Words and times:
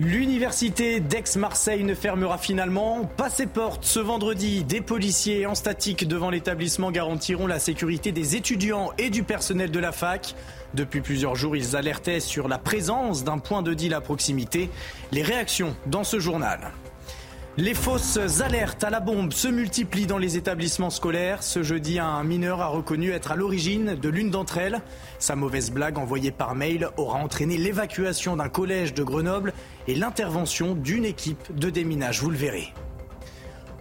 L'université 0.00 1.00
d'Aix-Marseille 1.00 1.82
ne 1.82 1.92
fermera 1.92 2.38
finalement 2.38 3.04
pas 3.16 3.28
ses 3.28 3.48
portes 3.48 3.84
ce 3.84 3.98
vendredi. 3.98 4.62
Des 4.62 4.80
policiers 4.80 5.44
en 5.44 5.56
statique 5.56 6.06
devant 6.06 6.30
l'établissement 6.30 6.92
garantiront 6.92 7.48
la 7.48 7.58
sécurité 7.58 8.12
des 8.12 8.36
étudiants 8.36 8.92
et 8.96 9.10
du 9.10 9.24
personnel 9.24 9.72
de 9.72 9.78
la 9.80 9.90
fac. 9.90 10.36
Depuis 10.74 11.00
plusieurs 11.00 11.34
jours, 11.34 11.56
ils 11.56 11.74
alertaient 11.74 12.20
sur 12.20 12.46
la 12.46 12.58
présence 12.58 13.24
d'un 13.24 13.38
point 13.38 13.62
de 13.62 13.74
deal 13.74 13.92
à 13.92 14.00
proximité. 14.00 14.70
Les 15.10 15.22
réactions 15.22 15.74
dans 15.86 16.04
ce 16.04 16.20
journal. 16.20 16.60
Les 17.60 17.74
fausses 17.74 18.40
alertes 18.40 18.84
à 18.84 18.90
la 18.90 19.00
bombe 19.00 19.32
se 19.32 19.48
multiplient 19.48 20.06
dans 20.06 20.16
les 20.16 20.36
établissements 20.36 20.90
scolaires. 20.90 21.42
Ce 21.42 21.64
jeudi, 21.64 21.98
un 21.98 22.22
mineur 22.22 22.60
a 22.60 22.68
reconnu 22.68 23.10
être 23.10 23.32
à 23.32 23.36
l'origine 23.36 23.96
de 23.96 24.08
l'une 24.08 24.30
d'entre 24.30 24.58
elles. 24.58 24.80
Sa 25.18 25.34
mauvaise 25.34 25.72
blague 25.72 25.98
envoyée 25.98 26.30
par 26.30 26.54
mail 26.54 26.88
aura 26.96 27.18
entraîné 27.18 27.56
l'évacuation 27.56 28.36
d'un 28.36 28.48
collège 28.48 28.94
de 28.94 29.02
Grenoble 29.02 29.52
et 29.88 29.96
l'intervention 29.96 30.76
d'une 30.76 31.04
équipe 31.04 31.52
de 31.52 31.68
déminage. 31.68 32.22
Vous 32.22 32.30
le 32.30 32.36
verrez. 32.36 32.72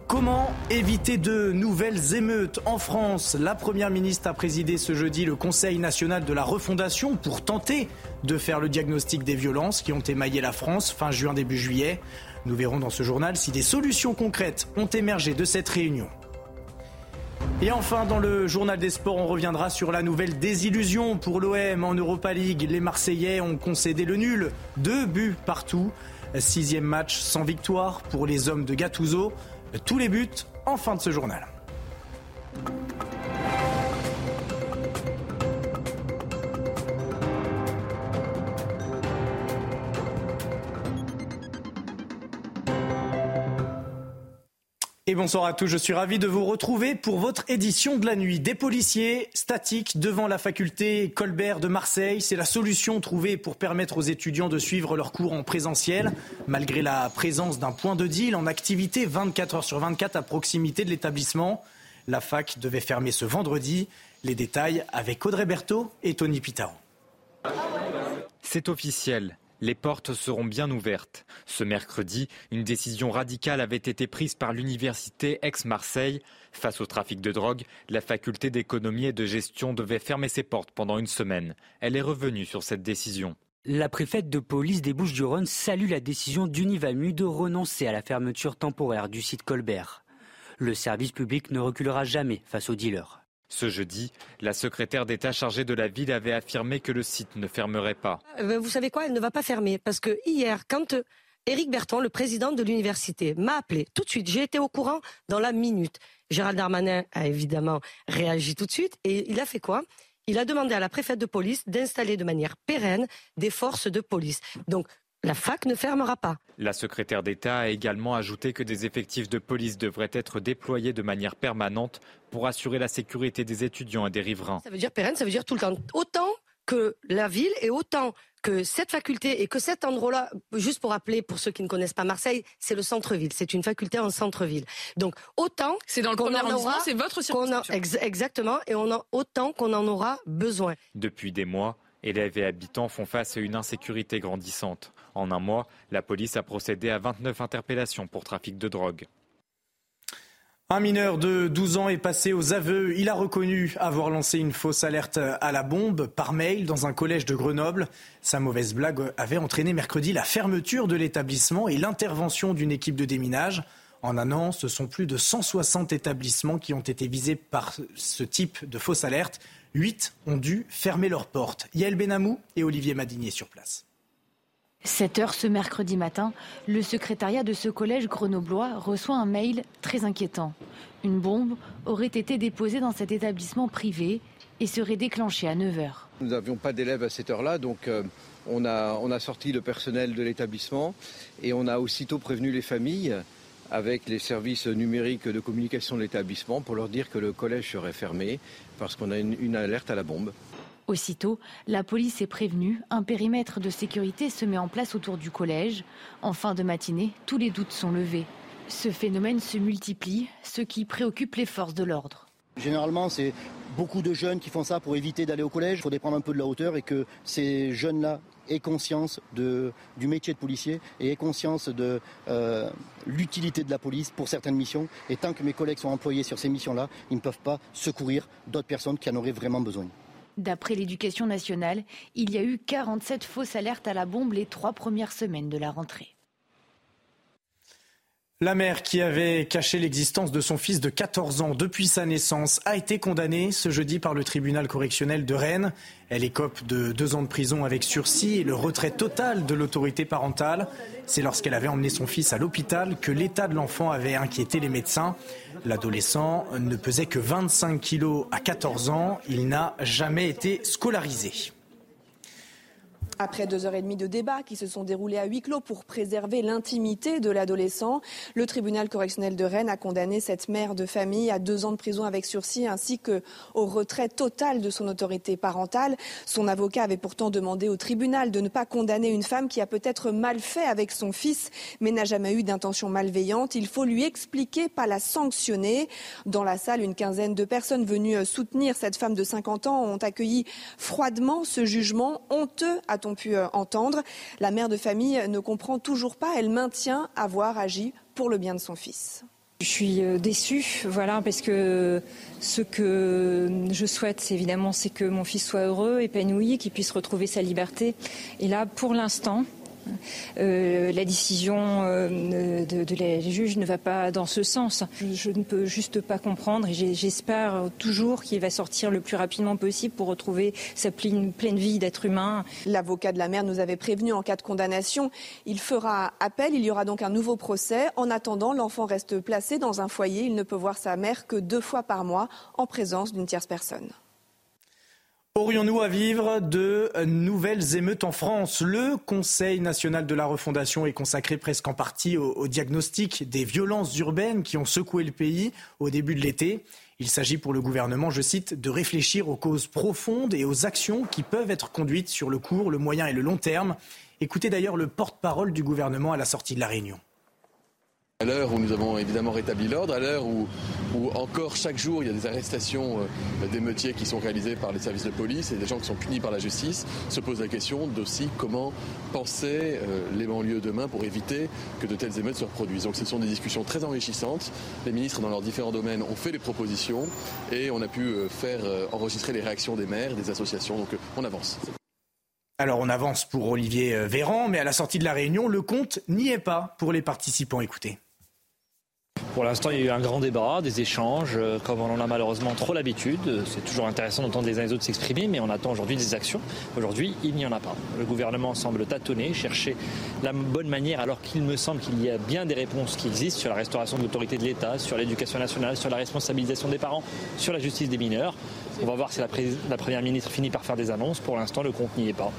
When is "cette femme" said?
288.75-289.16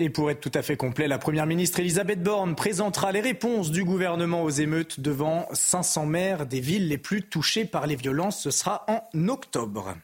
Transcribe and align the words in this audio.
Et 0.00 0.10
pour 0.10 0.30
être 0.30 0.40
tout 0.40 0.52
à 0.54 0.62
fait 0.62 0.76
complet, 0.76 1.08
la 1.08 1.18
Première 1.18 1.46
ministre 1.46 1.80
Elisabeth 1.80 2.22
Borne 2.22 2.54
présentera 2.54 3.10
les 3.10 3.20
réponses 3.20 3.72
du 3.72 3.82
gouvernement 3.82 4.44
aux 4.44 4.50
émeutes 4.50 5.00
devant 5.00 5.48
500 5.52 6.06
maires 6.06 6.46
des 6.46 6.60
villes 6.60 6.86
les 6.86 6.98
plus 6.98 7.22
touchées 7.22 7.64
par 7.64 7.88
les 7.88 7.96
violences. 7.96 8.40
Ce 8.40 8.52
sera 8.52 8.86
en 8.86 9.28
octobre. 9.28 9.96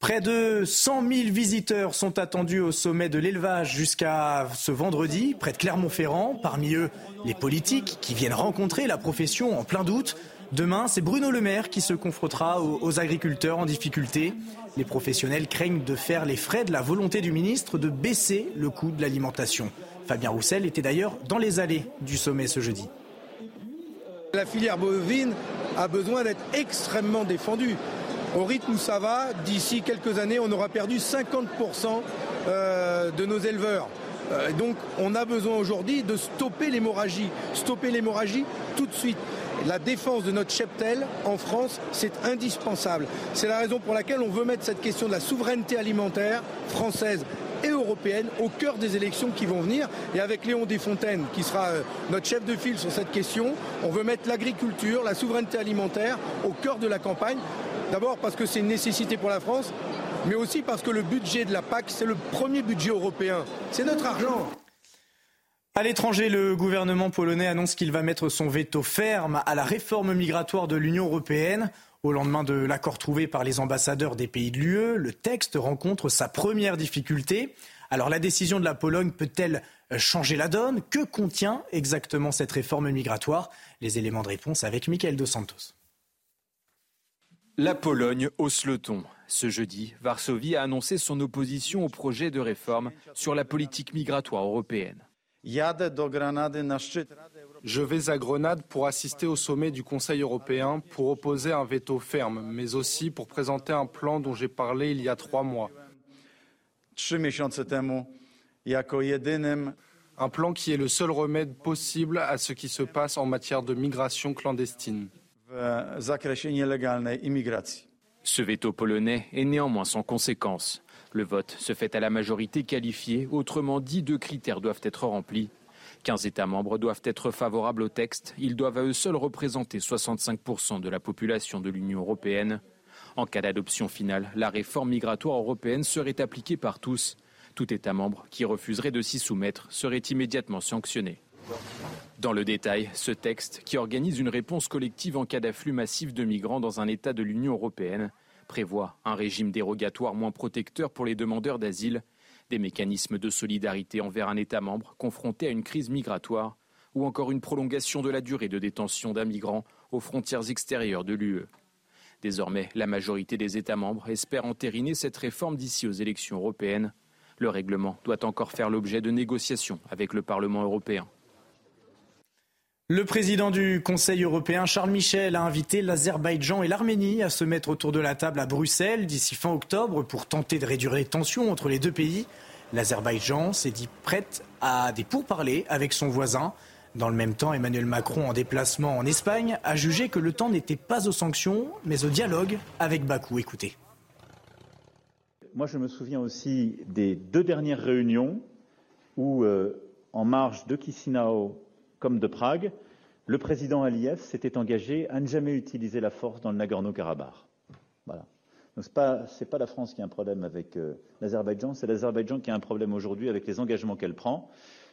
Près 0.00 0.20
de 0.20 0.64
100 0.64 1.08
000 1.08 1.32
visiteurs 1.32 1.94
sont 1.94 2.18
attendus 2.18 2.58
au 2.58 2.72
sommet 2.72 3.08
de 3.08 3.20
l'élevage 3.20 3.76
jusqu'à 3.76 4.48
ce 4.54 4.72
vendredi, 4.72 5.36
près 5.38 5.52
de 5.52 5.56
Clermont-Ferrand. 5.56 6.34
Parmi 6.42 6.74
eux, 6.74 6.90
les 7.24 7.34
politiques 7.34 7.98
qui 8.00 8.12
viennent 8.12 8.34
rencontrer 8.34 8.88
la 8.88 8.98
profession 8.98 9.56
en 9.56 9.62
plein 9.62 9.84
doute. 9.84 10.16
Demain, 10.52 10.86
c'est 10.86 11.00
Bruno 11.00 11.30
Le 11.30 11.40
Maire 11.40 11.70
qui 11.70 11.80
se 11.80 11.92
confrontera 11.92 12.62
aux 12.62 13.00
agriculteurs 13.00 13.58
en 13.58 13.66
difficulté. 13.66 14.32
Les 14.76 14.84
professionnels 14.84 15.48
craignent 15.48 15.82
de 15.82 15.96
faire 15.96 16.24
les 16.24 16.36
frais 16.36 16.64
de 16.64 16.72
la 16.72 16.82
volonté 16.82 17.20
du 17.20 17.32
ministre 17.32 17.78
de 17.78 17.88
baisser 17.88 18.48
le 18.56 18.70
coût 18.70 18.90
de 18.90 19.02
l'alimentation. 19.02 19.70
Fabien 20.06 20.30
Roussel 20.30 20.64
était 20.64 20.82
d'ailleurs 20.82 21.16
dans 21.28 21.38
les 21.38 21.58
allées 21.58 21.86
du 22.00 22.16
sommet 22.16 22.46
ce 22.46 22.60
jeudi. 22.60 22.88
La 24.34 24.46
filière 24.46 24.78
bovine 24.78 25.32
a 25.76 25.88
besoin 25.88 26.22
d'être 26.22 26.42
extrêmement 26.52 27.24
défendue. 27.24 27.76
Au 28.36 28.44
rythme 28.44 28.72
où 28.72 28.78
ça 28.78 28.98
va, 28.98 29.32
d'ici 29.44 29.82
quelques 29.82 30.18
années, 30.18 30.38
on 30.38 30.52
aura 30.52 30.68
perdu 30.68 30.98
50% 30.98 32.02
euh, 32.46 33.10
de 33.10 33.26
nos 33.26 33.38
éleveurs. 33.38 33.88
Euh, 34.30 34.52
donc 34.52 34.76
on 34.98 35.14
a 35.14 35.24
besoin 35.24 35.56
aujourd'hui 35.56 36.02
de 36.02 36.16
stopper 36.16 36.70
l'hémorragie. 36.70 37.30
Stopper 37.54 37.90
l'hémorragie 37.90 38.44
tout 38.76 38.86
de 38.86 38.94
suite 38.94 39.18
la 39.66 39.78
défense 39.78 40.24
de 40.24 40.32
notre 40.32 40.50
cheptel 40.50 41.06
en 41.24 41.36
France, 41.36 41.80
c'est 41.92 42.12
indispensable. 42.24 43.06
C'est 43.34 43.48
la 43.48 43.58
raison 43.58 43.78
pour 43.78 43.94
laquelle 43.94 44.20
on 44.20 44.30
veut 44.30 44.44
mettre 44.44 44.64
cette 44.64 44.80
question 44.80 45.06
de 45.06 45.12
la 45.12 45.20
souveraineté 45.20 45.78
alimentaire 45.78 46.42
française 46.68 47.24
et 47.64 47.68
européenne 47.68 48.26
au 48.40 48.48
cœur 48.48 48.74
des 48.76 48.96
élections 48.96 49.30
qui 49.34 49.46
vont 49.46 49.60
venir. 49.60 49.88
Et 50.14 50.20
avec 50.20 50.44
Léon 50.44 50.66
Desfontaines, 50.66 51.24
qui 51.32 51.42
sera 51.42 51.68
euh, 51.68 51.82
notre 52.10 52.26
chef 52.26 52.44
de 52.44 52.54
file 52.54 52.78
sur 52.78 52.92
cette 52.92 53.10
question, 53.10 53.54
on 53.82 53.90
veut 53.90 54.04
mettre 54.04 54.28
l'agriculture, 54.28 55.02
la 55.02 55.14
souveraineté 55.14 55.58
alimentaire 55.58 56.18
au 56.44 56.50
cœur 56.50 56.76
de 56.76 56.86
la 56.86 56.98
campagne. 56.98 57.38
D'abord 57.92 58.18
parce 58.18 58.36
que 58.36 58.46
c'est 58.46 58.60
une 58.60 58.66
nécessité 58.66 59.16
pour 59.16 59.30
la 59.30 59.40
France, 59.40 59.72
mais 60.26 60.34
aussi 60.34 60.62
parce 60.62 60.82
que 60.82 60.90
le 60.90 61.02
budget 61.02 61.44
de 61.44 61.52
la 61.52 61.62
PAC, 61.62 61.84
c'est 61.88 62.04
le 62.04 62.16
premier 62.32 62.62
budget 62.62 62.90
européen. 62.90 63.44
C'est 63.70 63.84
notre 63.84 64.06
argent. 64.06 64.48
À 65.78 65.82
l'étranger, 65.82 66.30
le 66.30 66.56
gouvernement 66.56 67.10
polonais 67.10 67.46
annonce 67.46 67.74
qu'il 67.74 67.92
va 67.92 68.00
mettre 68.02 68.30
son 68.30 68.48
veto 68.48 68.82
ferme 68.82 69.42
à 69.44 69.54
la 69.54 69.62
réforme 69.62 70.14
migratoire 70.14 70.68
de 70.68 70.76
l'Union 70.76 71.04
européenne. 71.04 71.70
Au 72.02 72.12
lendemain 72.12 72.44
de 72.44 72.54
l'accord 72.54 72.96
trouvé 72.96 73.26
par 73.26 73.44
les 73.44 73.60
ambassadeurs 73.60 74.16
des 74.16 74.26
pays 74.26 74.50
de 74.50 74.56
l'UE, 74.56 74.96
le 74.96 75.12
texte 75.12 75.52
rencontre 75.56 76.08
sa 76.08 76.30
première 76.30 76.78
difficulté. 76.78 77.54
Alors 77.90 78.08
la 78.08 78.18
décision 78.18 78.58
de 78.58 78.64
la 78.64 78.74
Pologne 78.74 79.10
peut-elle 79.10 79.60
changer 79.98 80.36
la 80.36 80.48
donne? 80.48 80.80
Que 80.88 81.04
contient 81.04 81.62
exactement 81.72 82.32
cette 82.32 82.52
réforme 82.52 82.90
migratoire? 82.90 83.50
Les 83.82 83.98
éléments 83.98 84.22
de 84.22 84.28
réponse 84.28 84.64
avec 84.64 84.88
Michael 84.88 85.16
Dos 85.16 85.26
Santos. 85.26 85.74
La 87.58 87.74
Pologne 87.74 88.30
hausse 88.38 88.64
le 88.64 88.78
ton. 88.78 89.04
Ce 89.26 89.50
jeudi, 89.50 89.92
Varsovie 90.00 90.56
a 90.56 90.62
annoncé 90.62 90.96
son 90.96 91.20
opposition 91.20 91.84
au 91.84 91.90
projet 91.90 92.30
de 92.30 92.40
réforme 92.40 92.92
sur 93.12 93.34
la 93.34 93.44
politique 93.44 93.92
migratoire 93.92 94.44
européenne. 94.44 95.05
Je 97.62 97.80
vais 97.80 98.10
à 98.10 98.18
Grenade 98.18 98.62
pour 98.64 98.86
assister 98.86 99.26
au 99.26 99.36
sommet 99.36 99.70
du 99.70 99.84
Conseil 99.84 100.20
européen 100.20 100.80
pour 100.90 101.08
opposer 101.08 101.52
un 101.52 101.64
veto 101.64 102.00
ferme, 102.00 102.42
mais 102.52 102.74
aussi 102.74 103.10
pour 103.12 103.28
présenter 103.28 103.72
un 103.72 103.86
plan 103.86 104.18
dont 104.18 104.34
j'ai 104.34 104.48
parlé 104.48 104.90
il 104.90 105.00
y 105.00 105.08
a 105.08 105.14
trois 105.14 105.44
mois. 105.44 105.70
Un 110.18 110.28
plan 110.30 110.52
qui 110.52 110.72
est 110.72 110.76
le 110.76 110.88
seul 110.88 111.10
remède 111.10 111.54
possible 111.58 112.18
à 112.18 112.38
ce 112.38 112.52
qui 112.52 112.68
se 112.68 112.82
passe 112.82 113.16
en 113.16 113.26
matière 113.26 113.62
de 113.62 113.74
migration 113.74 114.34
clandestine. 114.34 115.08
Ce 118.22 118.42
veto 118.42 118.72
polonais 118.72 119.28
est 119.32 119.44
néanmoins 119.44 119.84
sans 119.84 120.02
conséquence. 120.02 120.82
Le 121.16 121.24
vote 121.24 121.56
se 121.58 121.72
fait 121.72 121.94
à 121.94 122.00
la 122.00 122.10
majorité 122.10 122.64
qualifiée, 122.64 123.26
autrement 123.30 123.80
dit, 123.80 124.02
deux 124.02 124.18
critères 124.18 124.60
doivent 124.60 124.82
être 124.82 125.06
remplis. 125.06 125.48
15 126.02 126.26
États 126.26 126.46
membres 126.46 126.76
doivent 126.76 127.00
être 127.04 127.30
favorables 127.30 127.80
au 127.80 127.88
texte, 127.88 128.34
ils 128.36 128.54
doivent 128.54 128.76
à 128.76 128.82
eux 128.82 128.92
seuls 128.92 129.16
représenter 129.16 129.78
65% 129.78 130.78
de 130.78 130.90
la 130.90 131.00
population 131.00 131.58
de 131.58 131.70
l'Union 131.70 132.00
européenne. 132.00 132.60
En 133.16 133.24
cas 133.24 133.40
d'adoption 133.40 133.88
finale, 133.88 134.30
la 134.36 134.50
réforme 134.50 134.90
migratoire 134.90 135.38
européenne 135.38 135.84
serait 135.84 136.20
appliquée 136.20 136.58
par 136.58 136.80
tous. 136.80 137.16
Tout 137.54 137.72
État 137.72 137.94
membre 137.94 138.26
qui 138.28 138.44
refuserait 138.44 138.90
de 138.90 139.00
s'y 139.00 139.18
soumettre 139.18 139.72
serait 139.72 139.96
immédiatement 139.96 140.60
sanctionné. 140.60 141.22
Dans 142.18 142.34
le 142.34 142.44
détail, 142.44 142.90
ce 142.92 143.12
texte, 143.12 143.62
qui 143.64 143.78
organise 143.78 144.18
une 144.18 144.28
réponse 144.28 144.68
collective 144.68 145.16
en 145.16 145.24
cas 145.24 145.40
d'afflux 145.40 145.72
massif 145.72 146.12
de 146.12 146.24
migrants 146.24 146.60
dans 146.60 146.78
un 146.78 146.88
État 146.88 147.14
de 147.14 147.22
l'Union 147.22 147.54
européenne, 147.54 148.10
prévoit 148.46 148.98
un 149.04 149.14
régime 149.14 149.50
dérogatoire 149.50 150.14
moins 150.14 150.30
protecteur 150.30 150.90
pour 150.90 151.04
les 151.04 151.14
demandeurs 151.14 151.58
d'asile, 151.58 152.02
des 152.50 152.58
mécanismes 152.58 153.18
de 153.18 153.30
solidarité 153.30 154.00
envers 154.00 154.28
un 154.28 154.36
État 154.36 154.60
membre 154.60 154.94
confronté 154.98 155.48
à 155.48 155.50
une 155.50 155.64
crise 155.64 155.90
migratoire, 155.90 156.56
ou 156.94 157.04
encore 157.04 157.30
une 157.30 157.40
prolongation 157.40 158.02
de 158.02 158.10
la 158.10 158.20
durée 158.20 158.48
de 158.48 158.58
détention 158.58 159.12
d'un 159.12 159.24
migrant 159.24 159.64
aux 159.92 160.00
frontières 160.00 160.48
extérieures 160.50 161.04
de 161.04 161.14
l'UE. 161.14 161.46
Désormais, 162.22 162.70
la 162.74 162.86
majorité 162.86 163.36
des 163.36 163.58
États 163.58 163.76
membres 163.76 164.08
espère 164.08 164.46
entériner 164.46 164.94
cette 164.94 165.16
réforme 165.16 165.56
d'ici 165.56 165.86
aux 165.86 165.92
élections 165.92 166.38
européennes. 166.38 166.92
Le 167.38 167.50
règlement 167.50 167.98
doit 168.04 168.24
encore 168.24 168.52
faire 168.52 168.70
l'objet 168.70 169.02
de 169.02 169.10
négociations 169.10 169.80
avec 169.90 170.14
le 170.14 170.22
Parlement 170.22 170.62
européen. 170.62 171.06
Le 172.88 173.04
président 173.04 173.50
du 173.50 173.82
Conseil 173.82 174.22
européen, 174.22 174.64
Charles 174.64 174.92
Michel, 174.92 175.34
a 175.34 175.42
invité 175.42 175.82
l'Azerbaïdjan 175.82 176.62
et 176.62 176.68
l'Arménie 176.68 177.20
à 177.20 177.30
se 177.30 177.42
mettre 177.42 177.68
autour 177.68 177.90
de 177.90 177.98
la 177.98 178.14
table 178.14 178.38
à 178.38 178.46
Bruxelles 178.46 179.06
d'ici 179.06 179.34
fin 179.34 179.50
octobre 179.50 180.04
pour 180.04 180.26
tenter 180.26 180.60
de 180.60 180.66
réduire 180.66 180.92
les 180.92 181.04
tensions 181.04 181.50
entre 181.50 181.68
les 181.68 181.80
deux 181.80 181.90
pays. 181.90 182.28
L'Azerbaïdjan 182.72 183.52
s'est 183.52 183.72
dit 183.72 183.88
prête 184.04 184.44
à 184.60 184.92
des 184.92 185.02
pourparlers 185.02 185.64
avec 185.68 185.92
son 185.92 186.06
voisin. 186.06 186.52
Dans 186.94 187.08
le 187.08 187.16
même 187.16 187.34
temps, 187.34 187.52
Emmanuel 187.52 187.86
Macron, 187.86 188.28
en 188.28 188.32
déplacement 188.32 188.96
en 188.96 189.04
Espagne, 189.04 189.58
a 189.64 189.74
jugé 189.74 190.08
que 190.08 190.20
le 190.20 190.32
temps 190.32 190.48
n'était 190.48 190.76
pas 190.76 191.08
aux 191.08 191.12
sanctions, 191.12 191.66
mais 191.84 192.04
au 192.04 192.08
dialogue 192.08 192.56
avec 192.78 193.04
Bakou. 193.04 193.40
Écoutez. 193.40 193.76
Moi, 195.56 195.66
je 195.66 195.78
me 195.78 195.88
souviens 195.88 196.20
aussi 196.20 196.78
des 196.86 197.16
deux 197.16 197.42
dernières 197.42 197.80
réunions 197.80 198.40
où, 199.16 199.42
euh, 199.42 199.72
en 200.12 200.24
marge 200.24 200.68
de 200.68 200.78
Chisinau 200.80 201.65
comme 202.06 202.20
de 202.20 202.28
Prague, 202.28 202.70
le 203.26 203.36
président 203.36 203.82
Aliyev 203.82 204.20
s'était 204.20 204.56
engagé 204.58 205.10
à 205.10 205.18
ne 205.18 205.26
jamais 205.26 205.56
utiliser 205.56 205.98
la 205.98 206.10
force 206.10 206.40
dans 206.40 206.52
le 206.52 206.56
Nagorno-Karabakh. 206.56 207.34
Ce 208.06 208.12
n'est 208.12 208.88
pas, 208.94 209.26
pas, 209.50 209.58
la 209.58 209.66
France 209.66 209.92
qui 209.92 210.02
a 210.02 210.04
un 210.04 210.08
problème 210.08 210.44
avec 210.44 210.76
euh, 210.76 210.94
l'Azerbaïdjan, 211.20 211.74
c'est 211.74 211.88
l'Azerbaïdjan 211.88 212.38
qui 212.38 212.52
a 212.52 212.54
un 212.54 212.60
problème 212.60 212.94
aujourd'hui 212.94 213.28
avec 213.28 213.44
les 213.48 213.58
engagements 213.58 213.96
qu'elle 213.96 214.14
prend, 214.14 214.52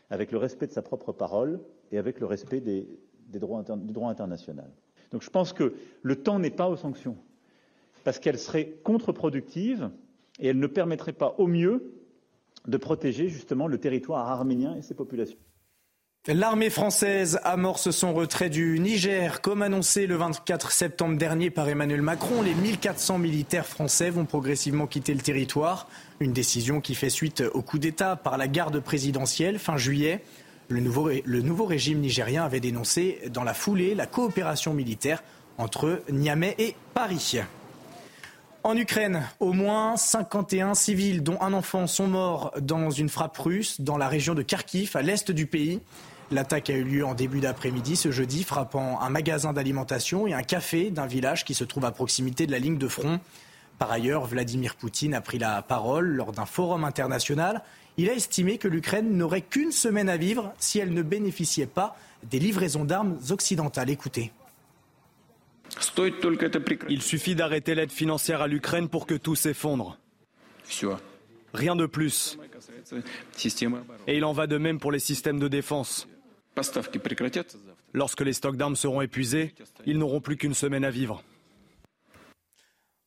avec 0.09 0.31
le 0.31 0.39
respect 0.39 0.65
de 0.65 0.71
sa 0.71 0.81
propre 0.81 1.11
parole 1.11 1.59
et 1.91 1.99
avec 1.99 2.19
le 2.19 2.25
respect 2.25 2.61
des, 2.61 2.87
droits 3.29 3.61
du 3.61 3.93
droit 3.93 4.09
international. 4.09 4.71
Donc 5.11 5.21
je 5.21 5.29
pense 5.29 5.53
que 5.53 5.75
le 6.01 6.15
temps 6.15 6.39
n'est 6.39 6.49
pas 6.49 6.67
aux 6.67 6.77
sanctions, 6.77 7.17
parce 8.03 8.17
qu'elles 8.17 8.39
seraient 8.39 8.71
contre-productives 8.83 9.91
et 10.39 10.47
elles 10.47 10.59
ne 10.59 10.65
permettraient 10.65 11.13
pas 11.13 11.35
au 11.37 11.45
mieux 11.45 11.93
de 12.65 12.77
protéger 12.77 13.27
justement 13.27 13.67
le 13.67 13.77
territoire 13.77 14.27
arménien 14.29 14.75
et 14.75 14.81
ses 14.81 14.95
populations. 14.95 15.37
L'armée 16.29 16.69
française 16.69 17.41
amorce 17.43 17.91
son 17.91 18.13
retrait 18.13 18.49
du 18.49 18.79
Niger. 18.79 19.41
Comme 19.41 19.61
annoncé 19.61 20.07
le 20.07 20.15
24 20.15 20.71
septembre 20.71 21.17
dernier 21.17 21.49
par 21.49 21.67
Emmanuel 21.67 22.01
Macron, 22.01 22.41
les 22.41 22.53
1400 22.53 23.17
militaires 23.17 23.65
français 23.65 24.09
vont 24.09 24.23
progressivement 24.23 24.87
quitter 24.87 25.13
le 25.13 25.19
territoire. 25.19 25.85
Une 26.21 26.31
décision 26.31 26.79
qui 26.79 26.95
fait 26.95 27.09
suite 27.09 27.43
au 27.53 27.61
coup 27.61 27.77
d'État 27.77 28.15
par 28.15 28.37
la 28.37 28.47
garde 28.47 28.79
présidentielle 28.79 29.59
fin 29.59 29.75
juillet. 29.75 30.23
Le 30.69 30.79
nouveau, 30.79 31.09
le 31.09 31.41
nouveau 31.41 31.65
régime 31.65 31.99
nigérien 31.99 32.45
avait 32.45 32.61
dénoncé 32.61 33.19
dans 33.29 33.43
la 33.43 33.53
foulée 33.53 33.93
la 33.93 34.05
coopération 34.05 34.73
militaire 34.73 35.21
entre 35.57 36.03
Niamey 36.09 36.55
et 36.57 36.77
Paris. 36.93 37.41
En 38.63 38.77
Ukraine, 38.77 39.23
au 39.41 39.51
moins 39.51 39.97
51 39.97 40.73
civils, 40.73 41.21
dont 41.21 41.37
un 41.41 41.51
enfant, 41.51 41.85
sont 41.85 42.07
morts 42.07 42.53
dans 42.61 42.91
une 42.91 43.09
frappe 43.09 43.37
russe 43.39 43.81
dans 43.81 43.97
la 43.97 44.07
région 44.07 44.35
de 44.35 44.41
Kharkiv, 44.41 44.95
à 44.95 45.01
l'est 45.01 45.29
du 45.31 45.47
pays. 45.47 45.81
L'attaque 46.33 46.71
a 46.71 46.73
eu 46.73 46.83
lieu 46.83 47.05
en 47.05 47.13
début 47.13 47.41
d'après-midi 47.41 47.95
ce 47.95 48.09
jeudi, 48.09 48.43
frappant 48.43 48.99
un 49.01 49.09
magasin 49.09 49.53
d'alimentation 49.53 50.25
et 50.25 50.33
un 50.33 50.41
café 50.41 50.89
d'un 50.89 51.05
village 51.05 51.45
qui 51.45 51.53
se 51.53 51.63
trouve 51.63 51.85
à 51.85 51.91
proximité 51.91 52.47
de 52.47 52.51
la 52.51 52.57
ligne 52.57 52.79
de 52.79 52.87
front. 52.87 53.19
Par 53.77 53.91
ailleurs, 53.91 54.25
Vladimir 54.25 54.75
Poutine 54.75 55.13
a 55.13 55.21
pris 55.21 55.37
la 55.37 55.61
parole 55.61 56.07
lors 56.07 56.31
d'un 56.31 56.47
forum 56.47 56.85
international. 56.85 57.61
Il 57.97 58.09
a 58.09 58.13
estimé 58.13 58.57
que 58.57 58.67
l'Ukraine 58.67 59.15
n'aurait 59.15 59.41
qu'une 59.41 59.71
semaine 59.71 60.09
à 60.09 60.17
vivre 60.17 60.55
si 60.57 60.79
elle 60.79 60.91
ne 60.91 61.03
bénéficiait 61.03 61.67
pas 61.67 61.95
des 62.23 62.39
livraisons 62.39 62.83
d'armes 62.83 63.19
occidentales. 63.29 63.91
Écoutez. 63.91 64.31
Il 66.89 67.01
suffit 67.03 67.35
d'arrêter 67.35 67.75
l'aide 67.75 67.91
financière 67.91 68.41
à 68.41 68.47
l'Ukraine 68.47 68.89
pour 68.89 69.05
que 69.05 69.13
tout 69.13 69.35
s'effondre. 69.35 69.99
Rien 71.53 71.75
de 71.75 71.85
plus. 71.85 72.39
Et 74.07 74.17
il 74.17 74.25
en 74.25 74.33
va 74.33 74.47
de 74.47 74.57
même 74.57 74.79
pour 74.79 74.91
les 74.91 74.97
systèmes 74.97 75.39
de 75.39 75.47
défense. 75.47 76.07
Lorsque 77.93 78.21
les 78.21 78.33
stocks 78.33 78.57
d'armes 78.57 78.75
seront 78.75 79.01
épuisés, 79.01 79.53
ils 79.85 79.97
n'auront 79.97 80.21
plus 80.21 80.37
qu'une 80.37 80.53
semaine 80.53 80.85
à 80.85 80.91
vivre. 80.91 81.23